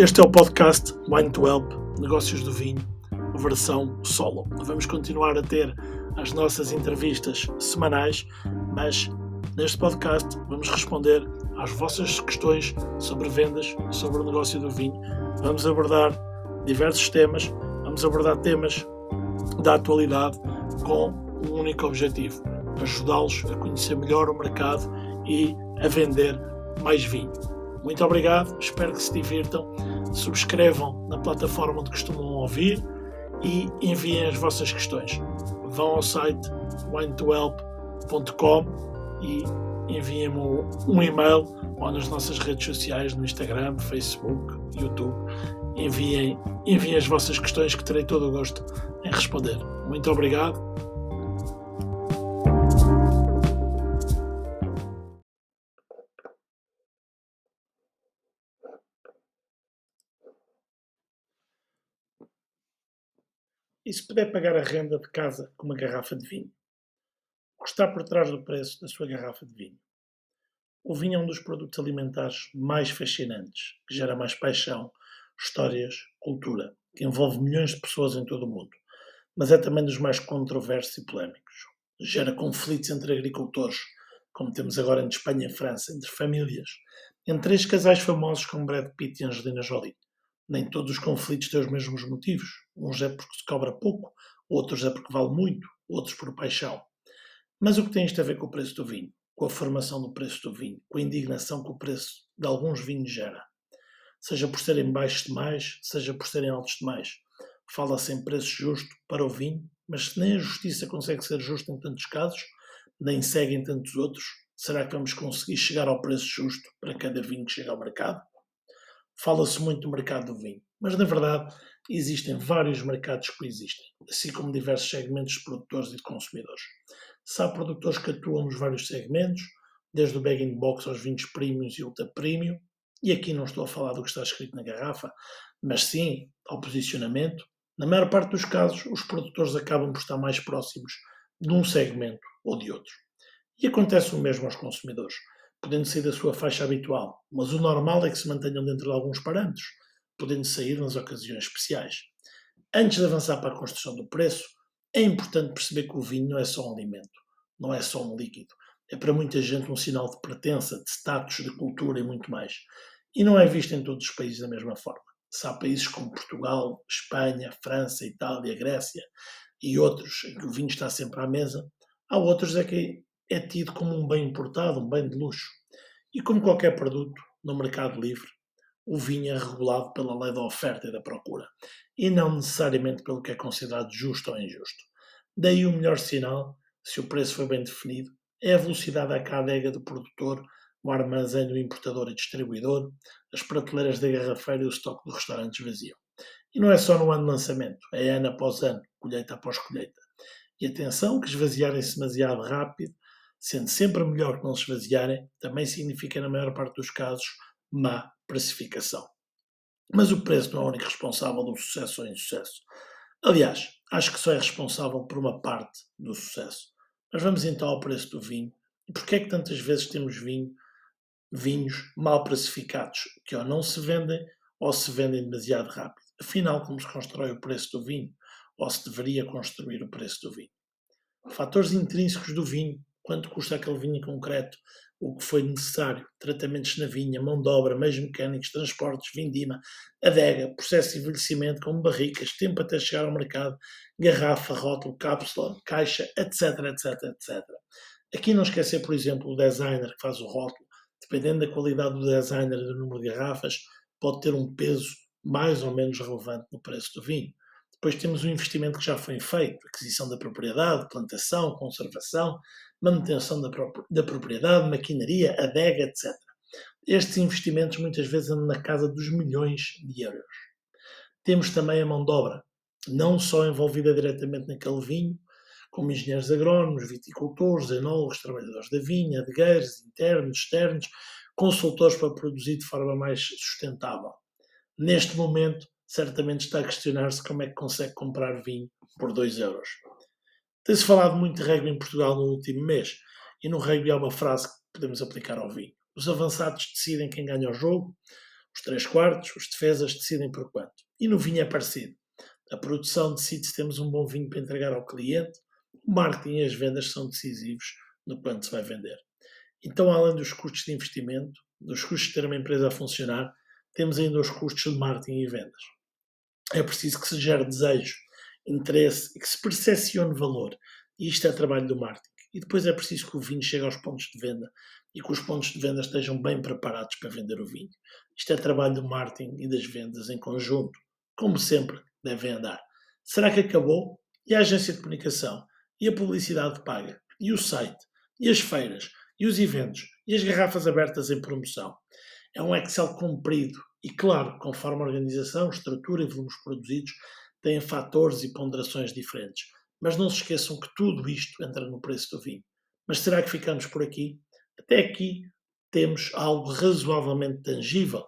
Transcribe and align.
Este 0.00 0.18
é 0.18 0.24
o 0.24 0.30
podcast 0.30 0.94
Wine 1.10 1.28
to 1.28 1.46
Help 1.46 1.74
Negócios 1.98 2.42
do 2.42 2.50
Vinho, 2.50 2.80
versão 3.34 4.02
solo. 4.02 4.46
Vamos 4.64 4.86
continuar 4.86 5.36
a 5.36 5.42
ter 5.42 5.74
as 6.16 6.32
nossas 6.32 6.72
entrevistas 6.72 7.46
semanais, 7.58 8.26
mas 8.74 9.10
neste 9.58 9.76
podcast 9.76 10.38
vamos 10.48 10.70
responder 10.70 11.22
às 11.58 11.70
vossas 11.72 12.18
questões 12.18 12.74
sobre 12.98 13.28
vendas, 13.28 13.76
sobre 13.90 14.22
o 14.22 14.24
negócio 14.24 14.58
do 14.58 14.70
vinho. 14.70 14.98
Vamos 15.42 15.66
abordar 15.66 16.18
diversos 16.64 17.10
temas, 17.10 17.52
vamos 17.82 18.02
abordar 18.02 18.38
temas 18.38 18.86
da 19.62 19.74
atualidade 19.74 20.40
com 20.82 21.12
um 21.46 21.60
único 21.60 21.84
objetivo: 21.84 22.42
ajudá-los 22.80 23.44
a 23.52 23.54
conhecer 23.56 23.98
melhor 23.98 24.30
o 24.30 24.38
mercado 24.38 24.90
e 25.26 25.54
a 25.84 25.88
vender 25.88 26.40
mais 26.82 27.04
vinho. 27.04 27.59
Muito 27.82 28.04
obrigado, 28.04 28.56
espero 28.58 28.92
que 28.92 29.02
se 29.02 29.12
divirtam. 29.12 29.74
Subscrevam 30.12 31.06
na 31.08 31.18
plataforma 31.18 31.80
onde 31.80 31.90
costumam 31.90 32.24
ouvir 32.24 32.82
e 33.42 33.68
enviem 33.80 34.26
as 34.26 34.36
vossas 34.36 34.72
questões. 34.72 35.20
Vão 35.68 35.96
ao 35.96 36.02
site 36.02 36.50
wine2help.com 36.92 38.66
e 39.22 39.44
enviem-me 39.88 40.38
um 40.88 41.02
e-mail 41.02 41.46
ou 41.78 41.90
nas 41.90 42.08
nossas 42.08 42.38
redes 42.38 42.64
sociais, 42.64 43.14
no 43.14 43.24
Instagram, 43.24 43.78
Facebook, 43.78 44.54
YouTube. 44.78 45.14
Enviem, 45.76 46.38
enviem 46.66 46.96
as 46.96 47.06
vossas 47.06 47.38
questões 47.38 47.74
que 47.74 47.84
terei 47.84 48.04
todo 48.04 48.28
o 48.28 48.30
gosto 48.30 48.64
em 49.04 49.10
responder. 49.10 49.56
Muito 49.88 50.10
obrigado 50.10 50.60
E 63.90 63.92
se 63.92 64.06
puder 64.06 64.30
pagar 64.30 64.56
a 64.56 64.62
renda 64.62 65.00
de 65.00 65.10
casa 65.10 65.52
com 65.56 65.66
uma 65.66 65.74
garrafa 65.74 66.14
de 66.14 66.24
vinho? 66.24 66.52
O 67.58 67.64
que 67.64 67.70
está 67.70 67.88
por 67.88 68.04
trás 68.04 68.30
do 68.30 68.44
preço 68.44 68.80
da 68.80 68.86
sua 68.86 69.04
garrafa 69.04 69.44
de 69.44 69.52
vinho? 69.52 69.80
O 70.84 70.94
vinho 70.94 71.18
é 71.18 71.18
um 71.20 71.26
dos 71.26 71.40
produtos 71.40 71.76
alimentares 71.76 72.50
mais 72.54 72.88
fascinantes, 72.90 73.80
que 73.88 73.96
gera 73.96 74.14
mais 74.14 74.32
paixão, 74.32 74.92
histórias, 75.36 75.96
cultura, 76.20 76.72
que 76.94 77.04
envolve 77.04 77.40
milhões 77.40 77.70
de 77.70 77.80
pessoas 77.80 78.14
em 78.14 78.24
todo 78.24 78.44
o 78.44 78.48
mundo, 78.48 78.70
mas 79.36 79.50
é 79.50 79.58
também 79.58 79.84
dos 79.84 79.98
mais 79.98 80.20
controversos 80.20 80.98
e 80.98 81.04
polémicos. 81.04 81.56
Gera 82.00 82.32
conflitos 82.32 82.90
entre 82.90 83.18
agricultores, 83.18 83.80
como 84.32 84.52
temos 84.52 84.78
agora 84.78 85.02
entre 85.02 85.16
Espanha 85.16 85.48
e 85.48 85.52
França, 85.52 85.92
entre 85.92 86.08
famílias, 86.08 86.70
entre 87.26 87.42
três 87.42 87.66
casais 87.66 87.98
famosos 87.98 88.46
como 88.46 88.66
Brad 88.66 88.94
Pitt 88.96 89.20
e 89.20 89.26
Angelina 89.26 89.62
Jolie 89.62 89.96
nem 90.50 90.68
todos 90.68 90.90
os 90.90 90.98
conflitos 90.98 91.48
têm 91.48 91.60
os 91.60 91.70
mesmos 91.70 92.08
motivos. 92.08 92.48
Uns 92.76 93.00
é 93.00 93.08
porque 93.08 93.36
se 93.36 93.44
cobra 93.46 93.72
pouco, 93.72 94.12
outros 94.48 94.84
é 94.84 94.90
porque 94.90 95.12
vale 95.12 95.30
muito, 95.30 95.66
outros 95.88 96.14
por 96.16 96.34
paixão. 96.34 96.82
Mas 97.60 97.78
o 97.78 97.84
que 97.84 97.92
tem 97.92 98.04
isto 98.04 98.20
a 98.20 98.24
ver 98.24 98.36
com 98.36 98.46
o 98.46 98.50
preço 98.50 98.74
do 98.74 98.84
vinho? 98.84 99.12
Com 99.36 99.44
a 99.44 99.50
formação 99.50 100.02
do 100.02 100.12
preço 100.12 100.42
do 100.42 100.52
vinho? 100.52 100.82
Com 100.88 100.98
a 100.98 101.02
indignação 101.02 101.62
que 101.62 101.70
o 101.70 101.78
preço 101.78 102.26
de 102.36 102.48
alguns 102.48 102.84
vinhos 102.84 103.12
gera? 103.12 103.40
Seja 104.20 104.48
por 104.48 104.58
serem 104.58 104.90
baixos 104.90 105.24
demais, 105.28 105.78
seja 105.82 106.12
por 106.12 106.26
serem 106.26 106.50
altos 106.50 106.76
demais. 106.80 107.10
Fala-se 107.72 108.12
em 108.12 108.24
preço 108.24 108.48
justo 108.48 108.92
para 109.06 109.24
o 109.24 109.28
vinho, 109.28 109.62
mas 109.88 110.08
se 110.08 110.18
nem 110.18 110.34
a 110.34 110.38
justiça 110.38 110.86
consegue 110.88 111.24
ser 111.24 111.38
justa 111.38 111.70
em 111.70 111.78
tantos 111.78 112.06
casos, 112.06 112.42
nem 113.00 113.22
segue 113.22 113.54
em 113.54 113.62
tantos 113.62 113.94
outros, 113.94 114.24
será 114.56 114.84
que 114.84 114.92
vamos 114.92 115.14
conseguir 115.14 115.56
chegar 115.56 115.86
ao 115.86 116.02
preço 116.02 116.26
justo 116.26 116.68
para 116.80 116.98
cada 116.98 117.22
vinho 117.22 117.44
que 117.44 117.52
chega 117.52 117.70
ao 117.70 117.78
mercado? 117.78 118.20
Fala-se 119.22 119.60
muito 119.60 119.82
do 119.82 119.90
mercado 119.90 120.32
do 120.32 120.38
vinho, 120.38 120.62
mas 120.80 120.96
na 120.96 121.04
verdade 121.04 121.54
existem 121.90 122.38
vários 122.38 122.82
mercados 122.82 123.28
que 123.28 123.36
coexistem, 123.36 123.84
assim 124.08 124.32
como 124.32 124.50
diversos 124.50 124.88
segmentos 124.88 125.34
de 125.34 125.44
produtores 125.44 125.90
e 125.90 125.96
de 125.96 126.02
consumidores. 126.02 126.62
Se 127.22 127.42
há 127.42 127.48
produtores 127.48 127.98
que 127.98 128.12
atuam 128.12 128.46
nos 128.46 128.58
vários 128.58 128.86
segmentos, 128.86 129.42
desde 129.92 130.16
o 130.16 130.22
bag 130.22 130.42
in 130.42 130.58
box 130.58 130.86
aos 130.86 131.02
vinhos 131.02 131.26
premiums 131.26 131.78
e 131.78 131.84
ultra 131.84 132.10
premium, 132.14 132.58
e 133.02 133.12
aqui 133.12 133.34
não 133.34 133.44
estou 133.44 133.64
a 133.64 133.68
falar 133.68 133.92
do 133.92 134.02
que 134.02 134.08
está 134.08 134.22
escrito 134.22 134.56
na 134.56 134.62
garrafa, 134.62 135.12
mas 135.62 135.84
sim 135.84 136.30
ao 136.46 136.60
posicionamento. 136.60 137.44
Na 137.76 137.86
maior 137.86 138.08
parte 138.08 138.30
dos 138.30 138.46
casos, 138.46 138.86
os 138.86 139.02
produtores 139.02 139.54
acabam 139.54 139.92
por 139.92 140.00
estar 140.00 140.16
mais 140.16 140.40
próximos 140.40 140.94
de 141.38 141.52
um 141.52 141.62
segmento 141.62 142.20
ou 142.42 142.58
de 142.58 142.72
outro. 142.72 142.92
E 143.58 143.66
acontece 143.66 144.14
o 144.14 144.18
mesmo 144.18 144.46
aos 144.46 144.56
consumidores 144.56 145.14
podendo 145.60 145.84
sair 145.84 146.02
da 146.02 146.12
sua 146.12 146.32
faixa 146.32 146.64
habitual, 146.64 147.22
mas 147.30 147.52
o 147.52 147.60
normal 147.60 148.04
é 148.06 148.10
que 148.10 148.18
se 148.18 148.28
mantenham 148.28 148.64
dentro 148.64 148.86
de 148.86 148.92
alguns 148.92 149.20
parâmetros, 149.20 149.66
podendo 150.18 150.44
sair 150.44 150.78
nas 150.78 150.96
ocasiões 150.96 151.44
especiais. 151.44 151.96
Antes 152.74 152.98
de 152.98 153.04
avançar 153.04 153.40
para 153.40 153.52
a 153.52 153.58
construção 153.58 153.94
do 153.94 154.08
preço, 154.08 154.44
é 154.94 155.02
importante 155.02 155.54
perceber 155.54 155.84
que 155.84 155.96
o 155.96 156.00
vinho 156.00 156.28
não 156.28 156.38
é 156.38 156.44
só 156.44 156.68
um 156.68 156.74
alimento, 156.74 157.10
não 157.58 157.72
é 157.74 157.80
só 157.80 158.02
um 158.04 158.16
líquido. 158.16 158.54
É 158.90 158.96
para 158.96 159.12
muita 159.12 159.40
gente 159.40 159.70
um 159.70 159.76
sinal 159.76 160.10
de 160.10 160.20
pertença, 160.20 160.76
de 160.76 160.90
status, 160.90 161.44
de 161.44 161.56
cultura 161.56 162.00
e 162.00 162.02
muito 162.02 162.30
mais. 162.30 162.54
E 163.14 163.22
não 163.22 163.38
é 163.38 163.46
visto 163.46 163.72
em 163.72 163.84
todos 163.84 164.08
os 164.08 164.14
países 164.14 164.40
da 164.40 164.48
mesma 164.48 164.74
forma. 164.74 165.00
Se 165.30 165.46
há 165.46 165.52
países 165.52 165.86
como 165.86 166.10
Portugal, 166.10 166.82
Espanha, 166.88 167.52
França, 167.62 168.04
Itália, 168.04 168.56
Grécia 168.56 169.02
e 169.62 169.78
outros 169.78 170.24
em 170.24 170.34
que 170.34 170.46
o 170.46 170.50
vinho 170.50 170.68
está 170.68 170.90
sempre 170.90 171.20
à 171.20 171.28
mesa, 171.28 171.64
há 172.08 172.18
outros 172.18 172.56
é 172.56 172.64
que 172.64 173.04
é 173.30 173.38
tido 173.38 173.72
como 173.72 173.94
um 173.94 174.08
bem 174.08 174.28
importado, 174.28 174.80
um 174.80 174.88
bem 174.88 175.08
de 175.08 175.16
luxo. 175.16 175.48
E 176.12 176.20
como 176.20 176.42
qualquer 176.42 176.74
produto 176.74 177.22
no 177.44 177.56
mercado 177.56 178.00
livre, 178.00 178.28
o 178.84 178.98
vinho 178.98 179.32
é 179.32 179.38
regulado 179.38 179.92
pela 179.92 180.18
lei 180.18 180.34
da 180.34 180.42
oferta 180.42 180.88
e 180.88 180.92
da 180.92 181.00
procura, 181.00 181.46
e 181.96 182.10
não 182.10 182.34
necessariamente 182.34 183.04
pelo 183.04 183.22
que 183.22 183.30
é 183.30 183.36
considerado 183.36 183.92
justo 183.92 184.32
ou 184.32 184.40
injusto. 184.40 184.82
Daí 185.36 185.64
o 185.64 185.72
melhor 185.72 185.96
sinal, 185.96 186.58
se 186.82 186.98
o 186.98 187.06
preço 187.06 187.36
foi 187.36 187.46
bem 187.46 187.62
definido, 187.62 188.10
é 188.42 188.54
a 188.54 188.58
velocidade 188.58 189.12
à 189.12 189.22
cadega 189.22 189.70
do 189.70 189.84
produtor, 189.84 190.42
o 190.82 190.90
armazém 190.90 191.46
do 191.46 191.56
importador 191.56 192.08
e 192.08 192.14
distribuidor, 192.14 192.90
as 193.32 193.42
prateleiras 193.42 194.00
da 194.00 194.10
garrafeira 194.10 194.64
e 194.64 194.66
o 194.66 194.70
estoque 194.70 195.08
do 195.08 195.14
restaurante 195.14 195.60
esvaziam. 195.60 195.96
E 196.52 196.58
não 196.58 196.72
é 196.72 196.76
só 196.76 196.98
no 196.98 197.12
ano 197.12 197.24
de 197.26 197.30
lançamento, 197.30 197.78
é 197.94 198.10
ano 198.10 198.28
após 198.28 198.62
ano, 198.62 198.80
colheita 198.98 199.34
após 199.34 199.56
colheita. 199.58 200.00
E 200.60 200.66
atenção 200.66 201.20
que 201.20 201.28
esvaziarem-se 201.28 201.96
demasiado 201.96 202.42
rápido 202.42 202.92
sendo 203.40 203.68
sempre 203.68 204.04
melhor 204.04 204.38
que 204.38 204.44
não 204.44 204.54
se 204.54 204.62
esvaziarem, 204.62 205.26
também 205.40 205.64
significa, 205.64 206.20
na 206.20 206.28
maior 206.28 206.52
parte 206.52 206.76
dos 206.76 206.90
casos, 206.90 207.24
má 207.72 208.12
precificação. 208.26 209.08
Mas 209.92 210.12
o 210.12 210.22
preço 210.22 210.54
não 210.54 210.62
é 210.62 210.64
o 210.66 210.68
único 210.68 210.84
responsável 210.84 211.42
do 211.42 211.56
sucesso 211.56 212.02
ou 212.02 212.06
insucesso. 212.06 212.60
Aliás, 213.24 213.68
acho 213.90 214.12
que 214.12 214.20
só 214.20 214.32
é 214.32 214.36
responsável 214.36 215.04
por 215.04 215.18
uma 215.18 215.40
parte 215.40 215.80
do 215.98 216.14
sucesso. 216.14 216.68
Mas 217.12 217.22
vamos 217.22 217.44
então 217.44 217.68
ao 217.68 217.80
preço 217.80 218.10
do 218.10 218.20
vinho. 218.20 218.52
E 218.88 218.92
porquê 218.92 219.16
é 219.16 219.20
que 219.20 219.28
tantas 219.28 219.58
vezes 219.58 219.88
temos 219.88 220.16
vinho, 220.16 220.52
vinhos 221.32 221.92
mal 221.96 222.22
precificados, 222.22 223.00
que 223.24 223.34
ou 223.34 223.44
não 223.44 223.62
se 223.62 223.80
vendem 223.80 224.24
ou 224.60 224.72
se 224.72 224.90
vendem 224.90 225.24
demasiado 225.24 225.70
rápido? 225.70 226.04
Afinal, 226.20 226.62
como 226.64 226.78
se 226.78 226.92
constrói 226.92 227.32
o 227.32 227.40
preço 227.40 227.78
do 227.78 227.84
vinho? 227.84 228.14
Ou 228.58 228.68
se 228.68 228.88
deveria 228.88 229.24
construir 229.24 229.82
o 229.82 229.88
preço 229.88 230.18
do 230.22 230.32
vinho? 230.32 230.50
Fatores 231.30 231.72
intrínsecos 231.72 232.34
do 232.34 232.44
vinho 232.44 232.78
quanto 233.02 233.30
custa 233.30 233.56
aquele 233.56 233.78
vinho 233.78 233.96
em 233.96 234.00
concreto, 234.00 234.56
o 235.00 235.16
que 235.16 235.24
foi 235.24 235.42
necessário, 235.42 236.06
tratamentos 236.18 236.76
na 236.76 236.86
vinha, 236.86 237.22
mão 237.22 237.40
de 237.40 237.48
obra, 237.48 237.78
meios 237.78 237.98
mecânicos, 237.98 238.50
transportes, 238.50 239.10
vindima, 239.14 239.58
adega, 240.04 240.54
processo 240.54 240.92
de 240.92 240.98
envelhecimento 240.98 241.60
como 241.62 241.80
barricas, 241.80 242.36
tempo 242.36 242.60
até 242.60 242.78
chegar 242.78 243.06
ao 243.06 243.14
mercado, 243.14 243.56
garrafa, 243.98 244.52
rótulo, 244.52 244.98
cápsula, 244.98 245.56
caixa, 245.64 246.06
etc, 246.18 246.42
etc, 246.66 247.02
etc. 247.04 247.42
Aqui 248.14 248.34
não 248.34 248.42
esquecer, 248.42 248.82
por 248.82 248.94
exemplo, 248.94 249.30
o 249.30 249.36
designer 249.36 249.88
que 249.88 250.02
faz 250.02 250.20
o 250.20 250.26
rótulo, 250.26 250.66
dependendo 251.00 251.46
da 251.46 251.52
qualidade 251.52 251.94
do 251.94 252.04
designer 252.04 252.58
e 252.58 252.64
do 252.64 252.78
número 252.78 253.00
de 253.00 253.08
garrafas, 253.08 253.56
pode 253.98 254.20
ter 254.20 254.34
um 254.34 254.54
peso 254.54 254.88
mais 255.24 255.62
ou 255.62 255.74
menos 255.74 255.98
relevante 255.98 256.46
no 256.52 256.60
preço 256.60 256.90
do 256.94 257.02
vinho. 257.02 257.32
Depois 257.74 257.94
temos 257.94 258.24
o 258.24 258.28
investimento 258.28 258.78
que 258.78 258.84
já 258.84 258.98
foi 258.98 259.18
feito, 259.18 259.58
aquisição 259.66 260.06
da 260.06 260.18
propriedade, 260.18 260.86
plantação, 260.90 261.56
conservação, 261.56 262.38
manutenção 262.80 263.40
da, 263.40 263.50
da 263.90 264.02
propriedade, 264.02 264.70
maquinaria, 264.70 265.34
adega, 265.38 265.84
etc. 265.84 266.12
Estes 266.86 267.18
investimentos 267.18 267.78
muitas 267.78 268.06
vezes 268.06 268.30
andam 268.30 268.46
na 268.46 268.60
casa 268.60 268.88
dos 268.88 269.12
milhões 269.12 269.60
de 269.86 270.02
euros. 270.02 270.24
Temos 271.22 271.50
também 271.50 271.82
a 271.82 271.86
mão 271.86 272.04
de 272.04 272.10
obra, 272.10 272.42
não 272.88 273.18
só 273.18 273.46
envolvida 273.46 273.94
diretamente 273.94 274.48
naquele 274.48 274.80
vinho, 274.80 275.18
como 275.70 275.92
engenheiros 275.92 276.30
agrónomos, 276.30 276.88
viticultores, 276.88 277.70
enólogos, 277.70 278.20
trabalhadores 278.20 278.68
da 278.70 278.80
vinha, 278.80 279.20
adegueiros, 279.20 279.86
internos, 279.86 280.38
externos, 280.38 280.88
consultores 281.36 281.96
para 281.96 282.14
produzir 282.14 282.58
de 282.58 282.64
forma 282.64 282.96
mais 282.96 283.20
sustentável. 283.20 284.12
Neste 284.76 285.16
momento, 285.16 285.66
certamente 285.86 286.46
está 286.46 286.60
a 286.60 286.64
questionar-se 286.64 287.22
como 287.22 287.42
é 287.42 287.46
que 287.48 287.54
consegue 287.54 287.94
comprar 287.94 288.42
vinho 288.42 288.68
por 288.98 289.12
2 289.12 289.38
euros. 289.38 289.68
Tem-se 290.64 290.84
falado 290.84 291.16
muito 291.16 291.36
de 291.36 291.42
rugby 291.42 291.70
em 291.70 291.78
Portugal 291.78 292.14
no 292.14 292.32
último 292.32 292.64
mês, 292.64 292.98
e 293.42 293.48
no 293.48 293.58
rugby 293.58 293.90
há 293.90 293.96
uma 293.96 294.10
frase 294.10 294.48
que 294.48 294.54
podemos 294.74 295.00
aplicar 295.00 295.38
ao 295.38 295.50
vinho. 295.50 295.72
Os 295.96 296.08
avançados 296.08 296.70
decidem 296.74 297.10
quem 297.10 297.24
ganha 297.24 297.50
o 297.50 297.54
jogo, 297.54 297.96
Os 298.54 298.62
três 298.62 298.86
quartos, 298.86 299.34
os 299.36 299.48
defesas 299.48 299.94
decidem 299.94 300.30
por 300.30 300.50
quanto. 300.50 300.72
E 300.98 301.06
no 301.06 301.18
vinho 301.18 301.40
é 301.40 301.44
parecido. 301.44 301.94
A 302.50 302.56
produção 302.56 303.14
decide 303.14 303.46
se 303.46 303.54
temos 303.54 303.78
um 303.78 303.90
bom 303.90 304.06
vinho 304.06 304.28
para 304.28 304.40
entregar 304.40 304.72
ao 304.72 304.84
cliente, 304.84 305.38
o 305.84 305.92
marketing 305.92 306.38
e 306.38 306.44
as 306.44 306.52
vendas 306.52 306.90
são 306.90 307.08
decisivos 307.08 307.64
no 308.06 308.20
quanto 308.20 308.44
se 308.44 308.52
vai 308.52 308.62
vender. 308.62 308.96
Então, 309.64 309.90
além 309.90 310.16
dos 310.16 310.32
custos 310.32 310.62
de 310.62 310.72
investimento, 310.72 311.32
dos 311.60 311.82
custos 311.82 312.08
de 312.08 312.14
ter 312.14 312.26
uma 312.26 312.36
empresa 312.36 312.68
a 312.68 312.70
funcionar, 312.70 313.32
temos 313.72 313.98
ainda 313.98 314.18
os 314.18 314.30
custos 314.30 314.72
de 314.72 314.78
marketing 314.78 315.20
e 315.20 315.26
vendas. 315.26 315.62
É 316.52 316.62
preciso 316.62 317.00
que 317.00 317.06
se 317.06 317.20
gere 317.20 317.44
desejo, 317.44 317.94
interesse 318.46 319.10
e 319.16 319.20
que 319.20 319.28
se 319.28 319.40
percepcione 319.40 320.18
valor. 320.18 320.56
E 320.98 321.08
isto 321.08 321.26
é 321.26 321.32
trabalho 321.32 321.66
do 321.66 321.78
marketing. 321.78 322.08
E 322.32 322.40
depois 322.40 322.66
é 322.66 322.72
preciso 322.72 323.10
que 323.10 323.16
o 323.16 323.20
vinho 323.20 323.42
chegue 323.42 323.64
aos 323.64 323.76
pontos 323.76 324.04
de 324.12 324.20
venda 324.20 324.50
e 324.94 325.00
que 325.00 325.12
os 325.12 325.20
pontos 325.20 325.48
de 325.50 325.58
venda 325.58 325.80
estejam 325.80 326.20
bem 326.20 326.40
preparados 326.40 326.96
para 326.96 327.10
vender 327.10 327.40
o 327.40 327.46
vinho. 327.46 327.70
Isto 328.16 328.32
é 328.32 328.36
trabalho 328.36 328.74
do 328.74 328.88
marketing 328.88 329.36
e 329.38 329.48
das 329.48 329.64
vendas 329.64 330.10
em 330.10 330.18
conjunto, 330.18 330.78
como 331.16 331.38
sempre 331.38 331.80
devem 332.02 332.32
andar. 332.32 332.60
Será 333.02 333.30
que 333.30 333.40
acabou? 333.40 333.98
E 334.26 334.34
a 334.34 334.40
agência 334.40 334.72
de 334.72 334.80
comunicação? 334.80 335.44
E 335.80 335.88
a 335.88 335.94
publicidade 335.94 336.62
paga? 336.64 337.00
E 337.18 337.32
o 337.32 337.38
site? 337.38 337.78
E 338.18 338.28
as 338.28 338.40
feiras? 338.40 338.90
E 339.18 339.26
os 339.26 339.38
eventos? 339.38 339.88
E 340.06 340.14
as 340.14 340.22
garrafas 340.22 340.66
abertas 340.66 341.10
em 341.10 341.20
promoção? 341.20 341.74
É 342.34 342.42
um 342.42 342.54
Excel 342.54 342.94
comprido 342.94 343.58
e, 343.82 343.90
claro, 343.90 344.38
conforme 344.38 344.82
a 344.82 344.86
organização, 344.86 345.50
estrutura 345.50 346.02
e 346.02 346.06
volumes 346.06 346.34
produzidos, 346.44 346.92
têm 347.42 347.60
fatores 347.60 348.22
e 348.22 348.32
ponderações 348.32 348.92
diferentes. 348.92 349.44
Mas 349.80 349.96
não 349.96 350.10
se 350.10 350.16
esqueçam 350.16 350.58
que 350.58 350.68
tudo 350.76 351.08
isto 351.08 351.42
entra 351.42 351.68
no 351.68 351.80
preço 351.80 352.16
do 352.16 352.22
vinho. 352.22 352.44
Mas 352.86 352.98
será 352.98 353.22
que 353.22 353.30
ficamos 353.30 353.66
por 353.66 353.82
aqui? 353.82 354.18
Até 354.58 354.80
aqui 354.80 355.22
temos 355.70 356.10
algo 356.14 356.50
razoavelmente 356.52 357.42
tangível 357.42 358.04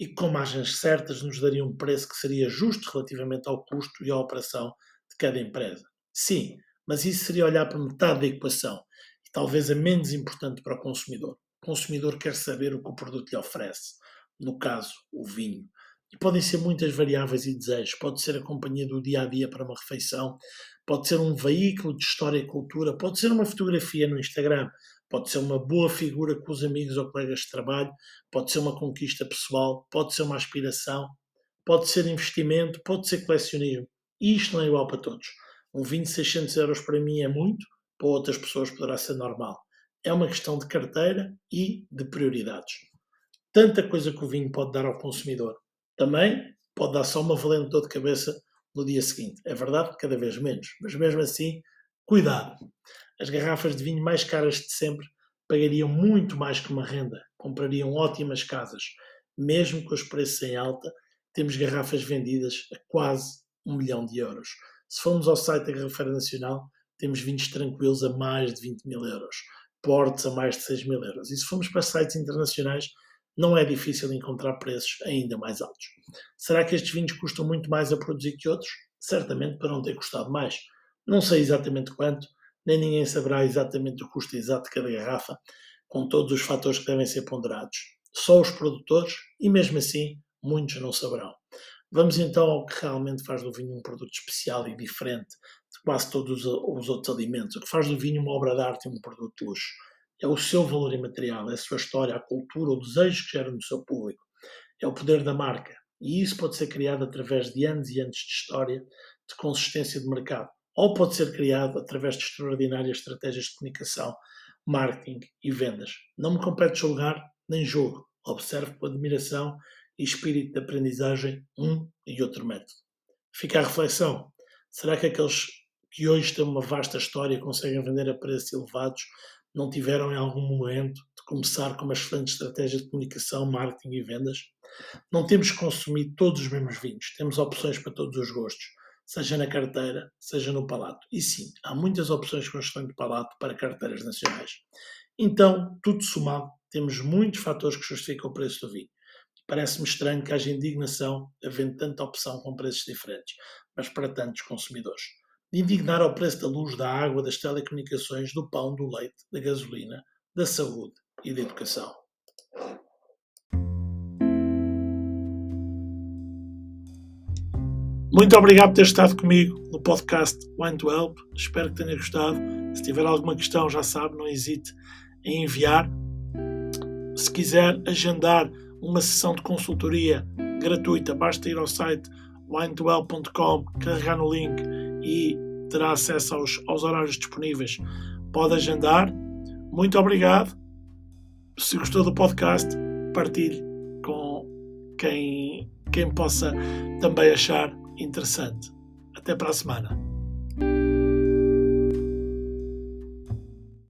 e 0.00 0.08
que, 0.08 0.14
com 0.14 0.28
margens 0.30 0.78
certas, 0.78 1.22
nos 1.22 1.38
daria 1.40 1.64
um 1.64 1.76
preço 1.76 2.08
que 2.08 2.16
seria 2.16 2.48
justo 2.48 2.90
relativamente 2.90 3.48
ao 3.48 3.64
custo 3.64 4.04
e 4.04 4.10
à 4.10 4.16
operação 4.16 4.72
de 5.10 5.16
cada 5.18 5.38
empresa. 5.38 5.84
Sim, 6.12 6.56
mas 6.86 7.04
isso 7.04 7.24
seria 7.24 7.44
olhar 7.44 7.66
para 7.66 7.78
metade 7.78 8.20
da 8.20 8.26
equação 8.26 8.82
e 9.26 9.30
talvez 9.30 9.70
a 9.70 9.74
menos 9.74 10.12
importante 10.12 10.62
para 10.62 10.74
o 10.74 10.80
consumidor. 10.80 11.38
O 11.62 11.66
consumidor 11.66 12.18
quer 12.18 12.34
saber 12.34 12.74
o 12.74 12.82
que 12.82 12.90
o 12.90 12.94
produto 12.94 13.30
lhe 13.30 13.36
oferece, 13.36 13.94
no 14.40 14.58
caso, 14.58 14.92
o 15.12 15.24
vinho. 15.24 15.68
E 16.12 16.18
podem 16.18 16.42
ser 16.42 16.58
muitas 16.58 16.94
variáveis 16.94 17.46
e 17.46 17.56
desejos. 17.56 17.94
Pode 17.94 18.20
ser 18.20 18.36
a 18.36 18.42
companhia 18.42 18.86
do 18.86 19.00
dia 19.00 19.22
a 19.22 19.26
dia 19.26 19.48
para 19.48 19.64
uma 19.64 19.74
refeição, 19.74 20.36
pode 20.86 21.08
ser 21.08 21.18
um 21.18 21.34
veículo 21.34 21.96
de 21.96 22.04
história 22.04 22.38
e 22.38 22.46
cultura, 22.46 22.96
pode 22.96 23.18
ser 23.18 23.32
uma 23.32 23.46
fotografia 23.46 24.06
no 24.06 24.18
Instagram, 24.18 24.68
pode 25.08 25.30
ser 25.30 25.38
uma 25.38 25.58
boa 25.58 25.88
figura 25.88 26.38
com 26.40 26.52
os 26.52 26.64
amigos 26.64 26.96
ou 26.96 27.10
colegas 27.10 27.40
de 27.40 27.50
trabalho, 27.50 27.90
pode 28.30 28.50
ser 28.50 28.58
uma 28.58 28.78
conquista 28.78 29.24
pessoal, 29.24 29.86
pode 29.90 30.14
ser 30.14 30.22
uma 30.22 30.36
aspiração, 30.36 31.08
pode 31.64 31.88
ser 31.88 32.06
investimento, 32.06 32.80
pode 32.84 33.08
ser 33.08 33.24
colecionismo. 33.24 33.88
E 34.20 34.34
isto 34.34 34.56
não 34.56 34.64
é 34.64 34.66
igual 34.66 34.86
para 34.86 34.98
todos. 34.98 35.26
Um 35.74 35.82
vinho 35.82 36.04
de 36.04 36.10
600 36.10 36.56
euros 36.56 36.80
para 36.80 37.00
mim 37.00 37.20
é 37.20 37.28
muito, 37.28 37.64
para 37.98 38.08
outras 38.08 38.36
pessoas 38.36 38.70
poderá 38.70 38.98
ser 38.98 39.14
normal. 39.14 39.58
É 40.04 40.12
uma 40.12 40.26
questão 40.26 40.58
de 40.58 40.66
carteira 40.66 41.32
e 41.50 41.86
de 41.90 42.04
prioridades. 42.04 42.74
Tanta 43.52 43.86
coisa 43.86 44.12
que 44.12 44.24
o 44.24 44.28
vinho 44.28 44.50
pode 44.50 44.72
dar 44.72 44.84
ao 44.86 44.98
consumidor. 44.98 45.56
Também 46.02 46.52
pode 46.74 46.94
dar 46.94 47.04
só 47.04 47.20
uma 47.20 47.36
valente 47.36 47.70
dor 47.70 47.82
de 47.82 47.88
cabeça 47.88 48.36
no 48.74 48.84
dia 48.84 49.00
seguinte. 49.00 49.40
É 49.46 49.54
verdade 49.54 49.96
cada 50.00 50.18
vez 50.18 50.36
menos, 50.36 50.66
mas 50.80 50.96
mesmo 50.96 51.20
assim, 51.20 51.62
cuidado. 52.04 52.56
As 53.20 53.30
garrafas 53.30 53.76
de 53.76 53.84
vinho 53.84 54.02
mais 54.02 54.24
caras 54.24 54.56
de 54.56 54.72
sempre 54.72 55.06
pagariam 55.46 55.88
muito 55.88 56.36
mais 56.36 56.58
que 56.58 56.72
uma 56.72 56.84
renda, 56.84 57.22
comprariam 57.38 57.92
ótimas 57.92 58.42
casas. 58.42 58.82
Mesmo 59.38 59.84
com 59.84 59.94
os 59.94 60.02
preços 60.02 60.42
em 60.42 60.56
alta, 60.56 60.92
temos 61.32 61.54
garrafas 61.54 62.02
vendidas 62.02 62.66
a 62.74 62.78
quase 62.88 63.38
um 63.64 63.76
milhão 63.76 64.04
de 64.04 64.18
euros. 64.18 64.48
Se 64.88 65.02
formos 65.02 65.28
ao 65.28 65.36
site 65.36 65.66
da 65.66 65.72
Garrafeira 65.72 66.10
Nacional, 66.10 66.68
temos 66.98 67.20
vinhos 67.20 67.46
tranquilos 67.46 68.02
a 68.02 68.10
mais 68.16 68.54
de 68.54 68.60
20 68.60 68.88
mil 68.88 69.04
euros, 69.04 69.36
portes 69.80 70.26
a 70.26 70.32
mais 70.32 70.56
de 70.56 70.62
6 70.62 70.84
mil 70.84 71.00
euros. 71.00 71.30
E 71.30 71.36
se 71.36 71.44
formos 71.44 71.68
para 71.68 71.80
sites 71.80 72.16
internacionais, 72.16 72.88
não 73.36 73.56
é 73.56 73.64
difícil 73.64 74.12
encontrar 74.12 74.54
preços 74.58 74.96
ainda 75.04 75.38
mais 75.38 75.60
altos. 75.60 75.86
Será 76.36 76.64
que 76.64 76.74
estes 76.74 76.92
vinhos 76.92 77.12
custam 77.12 77.46
muito 77.46 77.70
mais 77.70 77.92
a 77.92 77.96
produzir 77.96 78.36
que 78.36 78.48
outros? 78.48 78.70
Certamente 79.00 79.58
para 79.58 79.70
não 79.70 79.82
ter 79.82 79.94
custado 79.94 80.30
mais. 80.30 80.58
Não 81.06 81.20
sei 81.20 81.40
exatamente 81.40 81.94
quanto, 81.94 82.26
nem 82.64 82.78
ninguém 82.78 83.04
saberá 83.04 83.44
exatamente 83.44 84.04
o 84.04 84.08
custo 84.08 84.36
exato 84.36 84.64
de 84.64 84.70
cada 84.70 84.90
garrafa, 84.90 85.36
com 85.88 86.08
todos 86.08 86.32
os 86.32 86.40
fatores 86.42 86.78
que 86.78 86.86
devem 86.86 87.06
ser 87.06 87.22
ponderados. 87.22 87.76
Só 88.14 88.40
os 88.40 88.50
produtores, 88.50 89.14
e 89.40 89.48
mesmo 89.48 89.78
assim, 89.78 90.18
muitos 90.42 90.80
não 90.80 90.92
saberão. 90.92 91.32
Vamos 91.90 92.18
então 92.18 92.50
ao 92.50 92.64
que 92.64 92.80
realmente 92.80 93.24
faz 93.24 93.42
do 93.42 93.52
vinho 93.52 93.76
um 93.76 93.82
produto 93.82 94.12
especial 94.12 94.66
e 94.66 94.76
diferente 94.76 95.28
de 95.28 95.82
quase 95.84 96.10
todos 96.10 96.46
os 96.46 96.88
outros 96.88 97.14
alimentos. 97.14 97.56
O 97.56 97.60
que 97.60 97.68
faz 97.68 97.88
do 97.88 97.98
vinho 97.98 98.22
uma 98.22 98.32
obra 98.32 98.54
de 98.54 98.62
arte 98.62 98.86
e 98.86 98.88
um 98.88 99.00
produto 99.00 99.34
de 99.38 99.44
luxo. 99.44 99.72
É 100.22 100.26
o 100.26 100.36
seu 100.36 100.64
valor 100.64 100.94
imaterial, 100.94 101.50
é 101.50 101.54
a 101.54 101.56
sua 101.56 101.76
história, 101.76 102.14
a 102.14 102.20
cultura, 102.20 102.70
o 102.70 102.80
desejo 102.80 103.24
que 103.24 103.36
gera 103.36 103.50
no 103.50 103.62
seu 103.62 103.84
público. 103.84 104.22
É 104.80 104.86
o 104.86 104.94
poder 104.94 105.24
da 105.24 105.34
marca. 105.34 105.74
E 106.00 106.22
isso 106.22 106.36
pode 106.36 106.56
ser 106.56 106.68
criado 106.68 107.04
através 107.04 107.52
de 107.52 107.64
anos 107.64 107.90
e 107.90 108.00
anos 108.00 108.16
de 108.16 108.32
história, 108.32 108.78
de 108.78 109.36
consistência 109.36 110.00
de 110.00 110.06
mercado. 110.08 110.48
Ou 110.76 110.94
pode 110.94 111.14
ser 111.14 111.32
criado 111.32 111.78
através 111.78 112.16
de 112.16 112.24
extraordinárias 112.24 112.98
estratégias 112.98 113.46
de 113.46 113.54
comunicação, 113.56 114.14
marketing 114.66 115.20
e 115.42 115.50
vendas. 115.50 115.90
Não 116.16 116.34
me 116.34 116.40
compete 116.40 116.78
julgar 116.78 117.20
nem 117.48 117.64
julgo. 117.64 118.06
Observo 118.24 118.78
com 118.78 118.86
admiração 118.86 119.56
e 119.98 120.04
espírito 120.04 120.52
de 120.52 120.58
aprendizagem 120.60 121.44
um 121.58 121.88
e 122.06 122.22
outro 122.22 122.46
método. 122.46 122.72
Fica 123.34 123.58
a 123.58 123.62
reflexão: 123.62 124.32
será 124.70 124.96
que 124.96 125.06
aqueles 125.06 125.46
que 125.90 126.08
hoje 126.08 126.34
têm 126.34 126.44
uma 126.44 126.60
vasta 126.60 126.96
história 126.96 127.40
conseguem 127.40 127.82
vender 127.82 128.08
a 128.08 128.14
preços 128.14 128.52
elevados 128.52 129.02
não 129.54 129.70
tiveram 129.70 130.12
em 130.12 130.16
algum 130.16 130.40
momento 130.40 130.94
de 130.94 131.24
começar 131.26 131.76
com 131.76 131.84
uma 131.84 131.92
excelente 131.92 132.32
estratégia 132.32 132.78
de 132.78 132.88
comunicação, 132.88 133.50
marketing 133.50 133.94
e 133.94 134.02
vendas? 134.02 134.38
Não 135.12 135.26
temos 135.26 135.50
que 135.50 135.58
consumir 135.58 136.14
todos 136.16 136.40
os 136.40 136.48
mesmos 136.48 136.78
vinhos, 136.78 137.14
temos 137.16 137.38
opções 137.38 137.78
para 137.78 137.92
todos 137.92 138.16
os 138.16 138.30
gostos, 138.30 138.64
seja 139.04 139.36
na 139.36 139.46
carteira, 139.46 140.10
seja 140.18 140.52
no 140.52 140.66
palato. 140.66 141.06
E 141.12 141.20
sim, 141.20 141.52
há 141.64 141.74
muitas 141.74 142.10
opções 142.10 142.48
com 142.48 142.58
excelente 142.58 142.94
palato 142.94 143.36
para 143.38 143.54
carteiras 143.54 144.04
nacionais. 144.04 144.52
Então, 145.18 145.78
tudo 145.82 146.02
somado, 146.02 146.50
temos 146.70 147.00
muitos 147.00 147.40
fatores 147.40 147.76
que 147.76 147.84
justificam 147.84 148.30
o 148.30 148.34
preço 148.34 148.66
do 148.66 148.72
vinho. 148.72 148.88
Parece-me 149.46 149.86
estranho 149.86 150.24
que 150.24 150.32
haja 150.32 150.50
indignação 150.50 151.30
havendo 151.44 151.76
tanta 151.76 152.02
opção 152.02 152.40
com 152.40 152.56
preços 152.56 152.84
diferentes, 152.86 153.34
mas 153.76 153.88
para 153.88 154.08
tantos 154.08 154.40
consumidores. 154.42 155.02
De 155.52 155.60
indignar 155.60 156.00
ao 156.00 156.14
preço 156.14 156.40
da 156.40 156.48
luz, 156.48 156.76
da 156.76 156.90
água, 156.90 157.22
das 157.22 157.36
telecomunicações, 157.36 158.32
do 158.32 158.48
pão, 158.48 158.74
do 158.74 158.88
leite, 158.88 159.14
da 159.30 159.38
gasolina, 159.38 160.02
da 160.34 160.46
saúde 160.46 160.94
e 161.24 161.32
da 161.32 161.42
educação. 161.42 161.92
Muito 168.14 168.36
obrigado 168.36 168.68
por 168.68 168.74
ter 168.74 168.82
estado 168.82 169.16
comigo 169.16 169.58
no 169.72 169.80
podcast 169.80 170.38
Wine 170.58 170.76
to 170.76 170.90
Help. 170.90 171.18
Espero 171.34 171.70
que 171.70 171.82
tenha 171.82 171.96
gostado. 171.96 172.38
Se 172.74 172.82
tiver 172.82 173.06
alguma 173.06 173.34
questão, 173.34 173.70
já 173.70 173.82
sabe, 173.82 174.16
não 174.16 174.28
hesite 174.28 174.74
em 175.24 175.44
enviar. 175.44 175.90
Se 177.16 177.30
quiser 177.30 177.80
agendar 177.86 178.50
uma 178.82 179.00
sessão 179.00 179.34
de 179.34 179.42
consultoria 179.42 180.26
gratuita. 180.60 181.14
Basta 181.14 181.48
ir 181.48 181.56
ao 181.56 181.66
site 181.66 182.10
winedwell.com, 182.48 183.64
carregar 183.80 184.18
no 184.18 184.30
link 184.30 184.62
e 185.02 185.36
terá 185.70 185.92
acesso 185.92 186.34
aos, 186.34 186.62
aos 186.66 186.84
horários 186.84 187.16
disponíveis. 187.16 187.78
Pode 188.32 188.54
agendar. 188.54 189.12
Muito 189.70 189.98
obrigado. 189.98 190.56
Se 191.58 191.76
gostou 191.76 192.04
do 192.04 192.14
podcast, 192.14 192.68
partilhe 193.14 193.62
com 194.04 194.46
quem, 194.98 195.70
quem 195.92 196.10
possa 196.10 196.52
também 197.00 197.30
achar 197.30 197.72
interessante. 197.98 198.72
Até 199.14 199.34
para 199.34 199.50
a 199.50 199.52
semana. 199.52 200.01